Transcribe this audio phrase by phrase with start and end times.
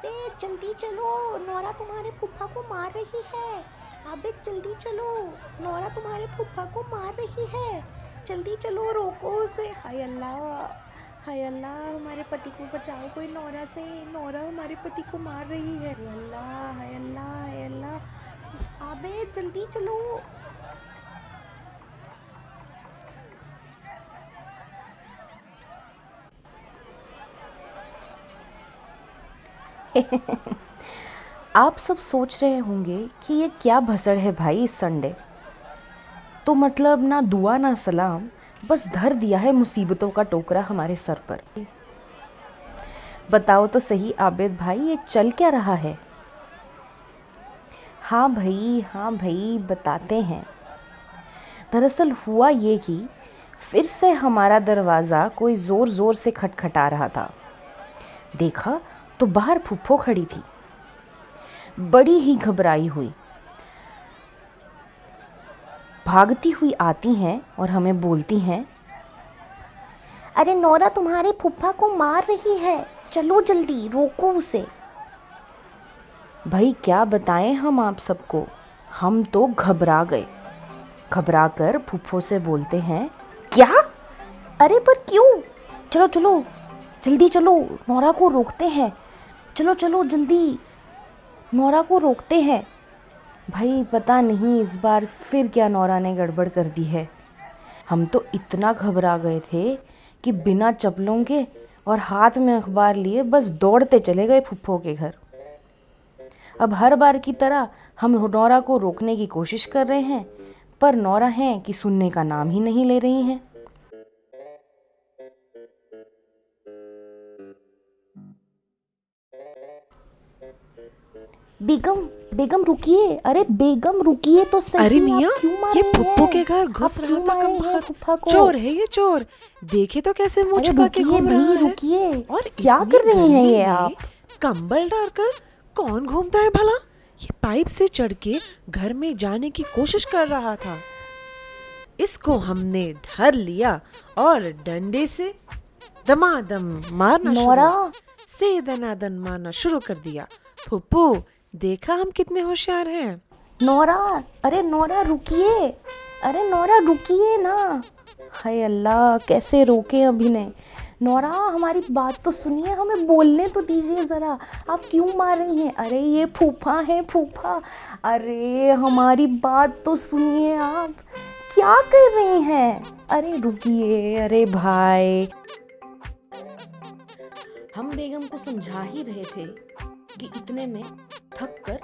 [0.00, 3.64] अबे, जल्दी चलो। नौरा तुम्हारे फूफा को मार रही है।
[4.12, 5.24] अबे, जल्दी चलो।
[5.60, 7.84] नौरा तुम्हारे फूफा को मार रही है।
[8.26, 10.62] जल्दी चलो, रोको उसे। हाय अल्लाह
[11.26, 15.76] हाय अल्लाह, हमारे पति को बचाओ कोई नौरा से। नौरा हमारे पति को मार रही
[15.76, 17.98] है। अल्लाह, हाय अल्लाह हाय अल्लाह।
[18.90, 20.20] अबे, जल्दी चलो।
[31.56, 35.14] आप सब सोच रहे होंगे कि ये क्या भसड़ है भाई इस संडे
[36.46, 38.28] तो मतलब ना दुआ, ना सलाम,
[38.62, 41.40] बस धर दिया है मुसीबतों का टोकरा हमारे सर पर।
[43.30, 45.98] बताओ तो सही, आबिद भाई, ये चल क्या रहा है?
[48.02, 50.44] हाँ भाई हाँ भाई, बताते हैं।
[51.72, 53.00] दरअसल हुआ ये कि
[53.60, 57.30] फिर से हमारा दरवाज़ा कोई ज़ोर ज़ोर से खटखटा रहा था।
[58.36, 58.80] देखा
[59.20, 60.42] तो बाहर फुफ्फो खड़ी थी।
[61.80, 63.12] बड़ी ही घबराई हुई।
[66.06, 68.66] भागती हुई आती हैं और हमें बोलती हैं,
[70.36, 74.66] अरे नौरा, तुम्हारे फूफा को मार रही है। चलो जल्दी, रोको उसे।
[76.48, 78.46] भाई, क्या बताएँ हम आप सबको?
[79.00, 80.26] हम तो घबरा गए।
[81.12, 83.10] घबरा कर फुफ्फो से बोलते हैं,
[83.52, 83.72] क्या?
[84.60, 85.40] अरे पर क्यों?
[85.92, 86.44] चलो चलो,
[87.02, 88.92] जल्दी चलो, नौरा को रोकते हैं।
[89.56, 90.58] चलो चलो, जल्दी।
[91.54, 92.66] नौरा को रोकते हैं।
[93.50, 97.08] भाई, पता नहीं इस बार फिर क्या नौरा ने गड़बड़ कर दी है।
[97.90, 99.78] हम तो इतना घबरा गए थे
[100.24, 101.46] कि बिना चप्पलों के
[101.86, 105.14] और हाथ में अखबार लिए बस दौड़ते चले गए फुफ्फो के घर।
[106.60, 107.68] अब हर बार की तरह
[108.00, 110.24] हम नौरा को रोकने की कोशिश कर रहे हैं,
[110.80, 113.49] पर नौरा हैं कि सुनने का नाम ही नहीं ले रही हैं।
[121.60, 121.96] बेगम
[122.34, 125.30] बेगम रुकिए। अरे बेगम रुकिए तो सही अरे मियाँ
[125.76, 128.30] ये पुप्पो के घर घुस रहा था कम को?
[128.30, 129.24] चोर है ये चोर।
[129.64, 131.56] देखे तो कैसे मुँह छुपा के घूम रहा है?
[131.62, 133.92] रुकिए। और क्या कर रहे हैं ये आप?
[134.42, 135.30] कंबल डालकर
[135.76, 136.76] कौन घूमता है भला?
[137.20, 138.36] ये पाइप से चढ़ के
[138.70, 140.76] घर में जाने की कोशिश कर रहा था।
[142.00, 143.80] इसको हमने धर लिया
[144.18, 145.34] और डंडे से
[146.08, 147.90] दमादम मारना नौरा शुरू।
[148.38, 150.26] से दनादन मारना शुरू कर दिया।
[150.68, 151.22] फुप्पू
[151.54, 153.20] देखा हम कितने होशियार हैं।
[153.60, 153.96] नौरा
[154.44, 155.68] अरे नौरा रुकिए।
[156.24, 157.82] अरे नौरा रुकिए ना।
[158.32, 160.50] हाय अल्लाह कैसे रोके अभिनय
[161.02, 164.38] नौरा हमारी बात तो सुनिए हमें बोलने तो दीजिए ज़रा।
[164.70, 165.72] आप क्यों मार रही हैं?
[165.74, 167.60] अरे ये फूफा है फूफा।
[168.04, 170.94] अरे हमारी बात तो सुनिए आप।
[171.54, 172.82] क्या कर रही हैं?
[173.10, 175.28] अरे रुकिए अरे भाई।
[177.76, 179.46] हम बेगम को समझा ही रहे थे
[180.16, 180.82] कि इतने में
[181.36, 181.78] थक कर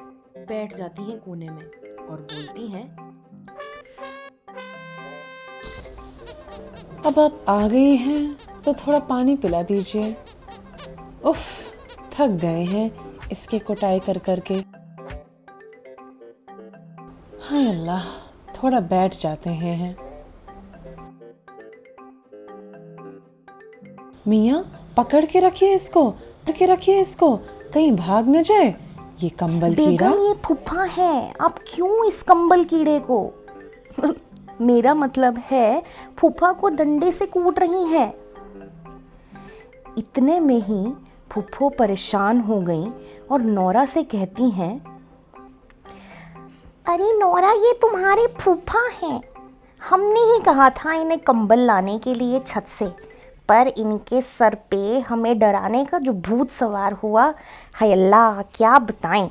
[0.49, 1.65] बैठ जाती हैं कोने में
[2.07, 2.87] और बोलती हैं,
[7.07, 10.15] अब आप आ गए हैं तो थोड़ा पानी पिला दीजिए।
[11.25, 11.39] उफ,
[12.13, 12.91] थक गए हैं
[13.33, 14.55] इसकी कुटाई कर कर के
[17.45, 18.05] हाय अल्लाह,
[18.55, 20.06] थोड़ा बैठ जाते हैं।
[24.29, 27.37] मियाँ पकड़ के रखिए इसको पकड़ के रखिए इसको।
[27.75, 28.75] कहीं भाग न जाए।
[29.23, 33.45] ये कंबल कीड़ा। ये फूफा है। आप क्यों इस कंबल कीड़े को?
[34.61, 35.83] मेरा मतलब है
[36.19, 38.19] फूफा को डंडे से कूट रही है।
[39.99, 40.93] इतने में ही
[41.33, 42.87] फुफ्फो परेशान हो गई
[43.31, 44.97] और नौरा से कहती हैं
[46.87, 49.23] अरे नौरा ये तुम्हारे फूफा हैं।
[49.89, 53.06] हमने ही कहा था इन्हें कंबल लाने के लिए छत से।
[53.49, 57.33] पर इनके सर पे हमें डराने का जो भूत सवार हुआ
[57.81, 59.31] है अल्लाह, क्या बताएँ?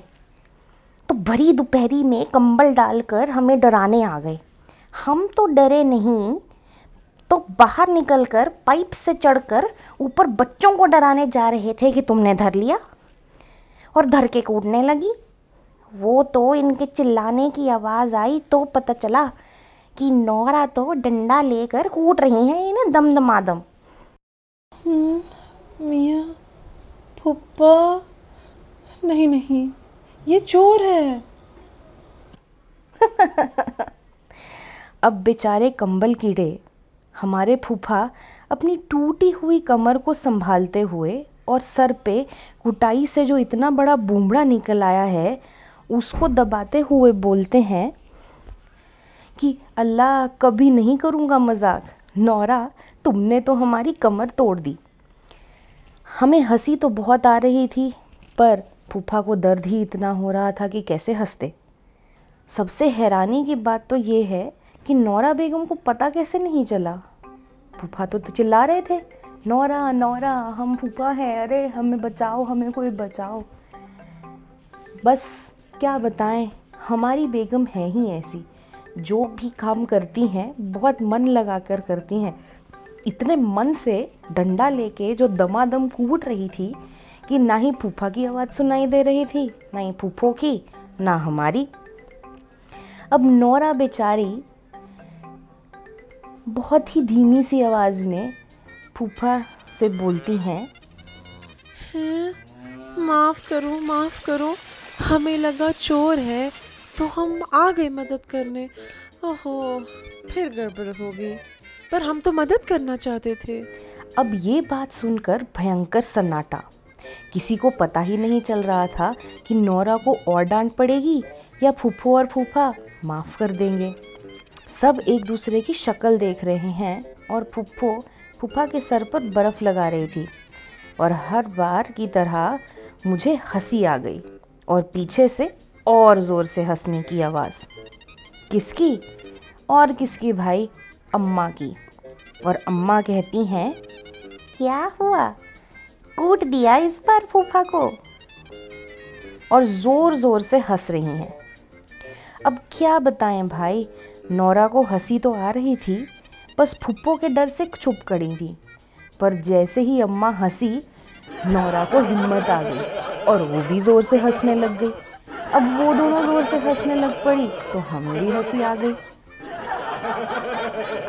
[1.10, 4.40] तो भरी दोपहरी में कंबल डालकर हमें डराने आ गए।
[5.06, 6.38] हम तो डरे नहीं
[7.32, 9.70] तो बाहर निकलकर पाइप से चढ़कर
[10.02, 12.80] ऊपर बच्चों को डराने जा रहे थे कि तुमने धर लिया।
[13.96, 15.14] और धर के कूदने लगी।
[15.92, 19.26] वो तो इनके चिल्लाने की आवाज़ आई तो पता चला
[19.98, 23.62] कि नौरा तो डंडा लेकर कूट रही हैं, इन्हें दम। दमदमादम
[24.86, 26.24] मियाँ
[27.20, 28.02] फुप्पा
[29.04, 29.70] नहीं नहीं,
[30.28, 31.24] ये चोर है।
[35.04, 36.60] अब बेचारे कंबल कीड़े,
[37.16, 38.10] हमारे फूफा
[38.52, 42.26] अपनी टूटी हुई कमर को संभालते हुए और सर पे
[42.64, 45.42] कुटाई से जो इतना बड़ा बूमड़ा निकल आया है,
[45.90, 47.92] उसको दबाते हुए बोलते हैं
[49.38, 51.84] कि, अल्लाह, कभी नहीं करूँगा मज़ाक।
[52.18, 52.70] नौरा
[53.06, 54.78] तुमने तो हमारी कमर तोड़ दी।
[56.20, 57.94] हमें हँसी तो बहुत आ रही थी,
[58.38, 61.54] पर फूफा को दर्द ही इतना हो रहा था कि कैसे हँसते।
[62.48, 64.54] सबसे हैरानी की बात तो ये है
[64.86, 66.96] कि नौरा बेगम को पता कैसे नहीं चला।
[67.82, 69.00] फूफा तो चिल्ला रहे थे,
[69.48, 73.44] नौरा नौरा, हम फूफा हैं, अरे हमें बचाओ, हमें कोई बचाओ।
[75.06, 76.52] बस क्या बताएँ,
[76.88, 78.46] हमारी बेगम है ही ऐसी।
[78.98, 82.36] जो भी काम करती हैं, बहुत मन लगा कर करती हैं।
[83.08, 83.98] इतने मन से
[84.32, 86.74] डंडा लेके जो दमादम कूट रही थी
[87.30, 90.62] कि ना ही फूफा की आवाज़ सुनाई दे रही थी, ना ही फूफो की,
[91.02, 91.68] ना हमारी।
[93.12, 94.44] अब नौरा बेचारी
[96.50, 98.34] बहुत ही धीमी सी आवाज़ में
[98.96, 99.42] फूफा
[99.80, 100.68] से बोलती हैं
[101.96, 102.34] हैं,
[102.98, 104.56] माफ़ करो माफ़ करो,
[105.00, 106.50] हमें लगा चोर है
[106.98, 108.68] तो हम आ गए मदद करने।
[109.24, 109.80] ओहो,
[110.30, 111.34] फिर गड़बड़ होगी
[111.92, 113.60] पर हम तो मदद करना चाहते थे।
[114.18, 116.62] अब ये बात सुनकर भयंकर सन्नाटा।
[117.34, 119.14] किसी को पता ही नहीं चल रहा था
[119.48, 121.24] कि नौरा को और डांट पड़ेगी
[121.64, 122.74] या फूफो और फूफा
[123.06, 123.94] माफ़ कर देंगे।
[124.70, 128.00] सब एक दूसरे की शक्ल देख रहे हैं और फूफो
[128.40, 130.28] फूफा के सर पर बर्फ़ लगा रही थी।
[131.00, 132.60] और हर बार की तरह
[133.08, 134.22] मुझे हँसी आ गई
[134.68, 135.54] और पीछे से
[135.88, 137.66] और ज़ोर से हंसने की आवाज़।
[138.52, 139.00] किसकी?
[139.70, 140.70] और किसकी भाई?
[141.16, 141.74] अम्मा की।
[142.46, 143.74] और अम्मा कहती हैं,
[144.58, 145.28] क्या हुआ?
[146.18, 147.90] कूट दिया इस बार फूफा को?
[149.52, 151.34] और ज़ोर ज़ोर से हंस रही हैं।
[152.46, 153.88] अब क्या बताएँ भाई,
[154.32, 156.06] नौरा को हँसी तो आ रही थी,
[156.60, 158.56] बस फुप्पो के डर से छुप कड़ी थी।
[159.20, 160.70] पर जैसे ही अम्मा हँसी,
[161.48, 162.80] नौरा को हिम्मत आ गई
[163.26, 164.92] और वो भी ज़ोर से हंसने लग गई।
[165.54, 168.94] अब वो दोनों ज़ोर से हंसने लग पड़ी तो हमें भी हँसी आ गई।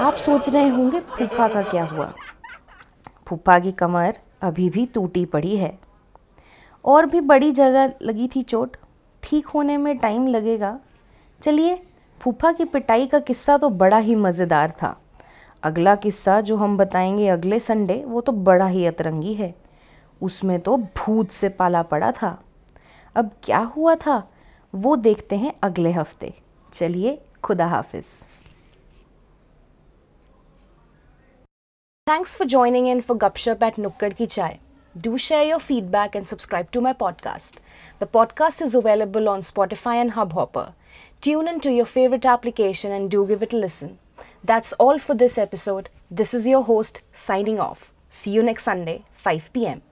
[0.01, 2.13] आप सोच रहे होंगे, फूफा का क्या हुआ?
[3.27, 5.79] फूफा की कमर अभी भी टूटी पड़ी है।
[6.85, 8.77] और भी बड़ी जगह लगी थी चोट।
[9.23, 10.79] ठीक होने में टाइम लगेगा।
[11.43, 11.83] चलिए,
[12.21, 15.01] फूफा की पिटाई का किस्सा तो बड़ा ही मज़ेदार था।
[15.63, 19.55] अगला किस्सा जो हम बताएँगे अगले संडे, वो तो बड़ा ही अतरंगी है।
[20.23, 22.43] उसमें तो भूत से पाला पड़ा था।
[23.17, 24.31] अब क्या हुआ था,
[24.75, 26.35] वो देखते हैं अगले हफ़्ते।
[26.73, 28.25] चलिए, खुदा हाफिज़।
[32.09, 34.61] Thanks for joining in for Gupshup at Nukkad Ki Chai.
[35.07, 37.57] Do share your feedback and subscribe to my podcast.
[37.99, 40.73] The podcast is available on Spotify and Hubhopper.
[41.21, 43.99] Tune in to your favorite application and do give it a listen.
[44.45, 45.89] That's all for this episode.
[46.09, 47.93] This is your host signing off.
[48.09, 49.83] See you next Sunday, 5 pm.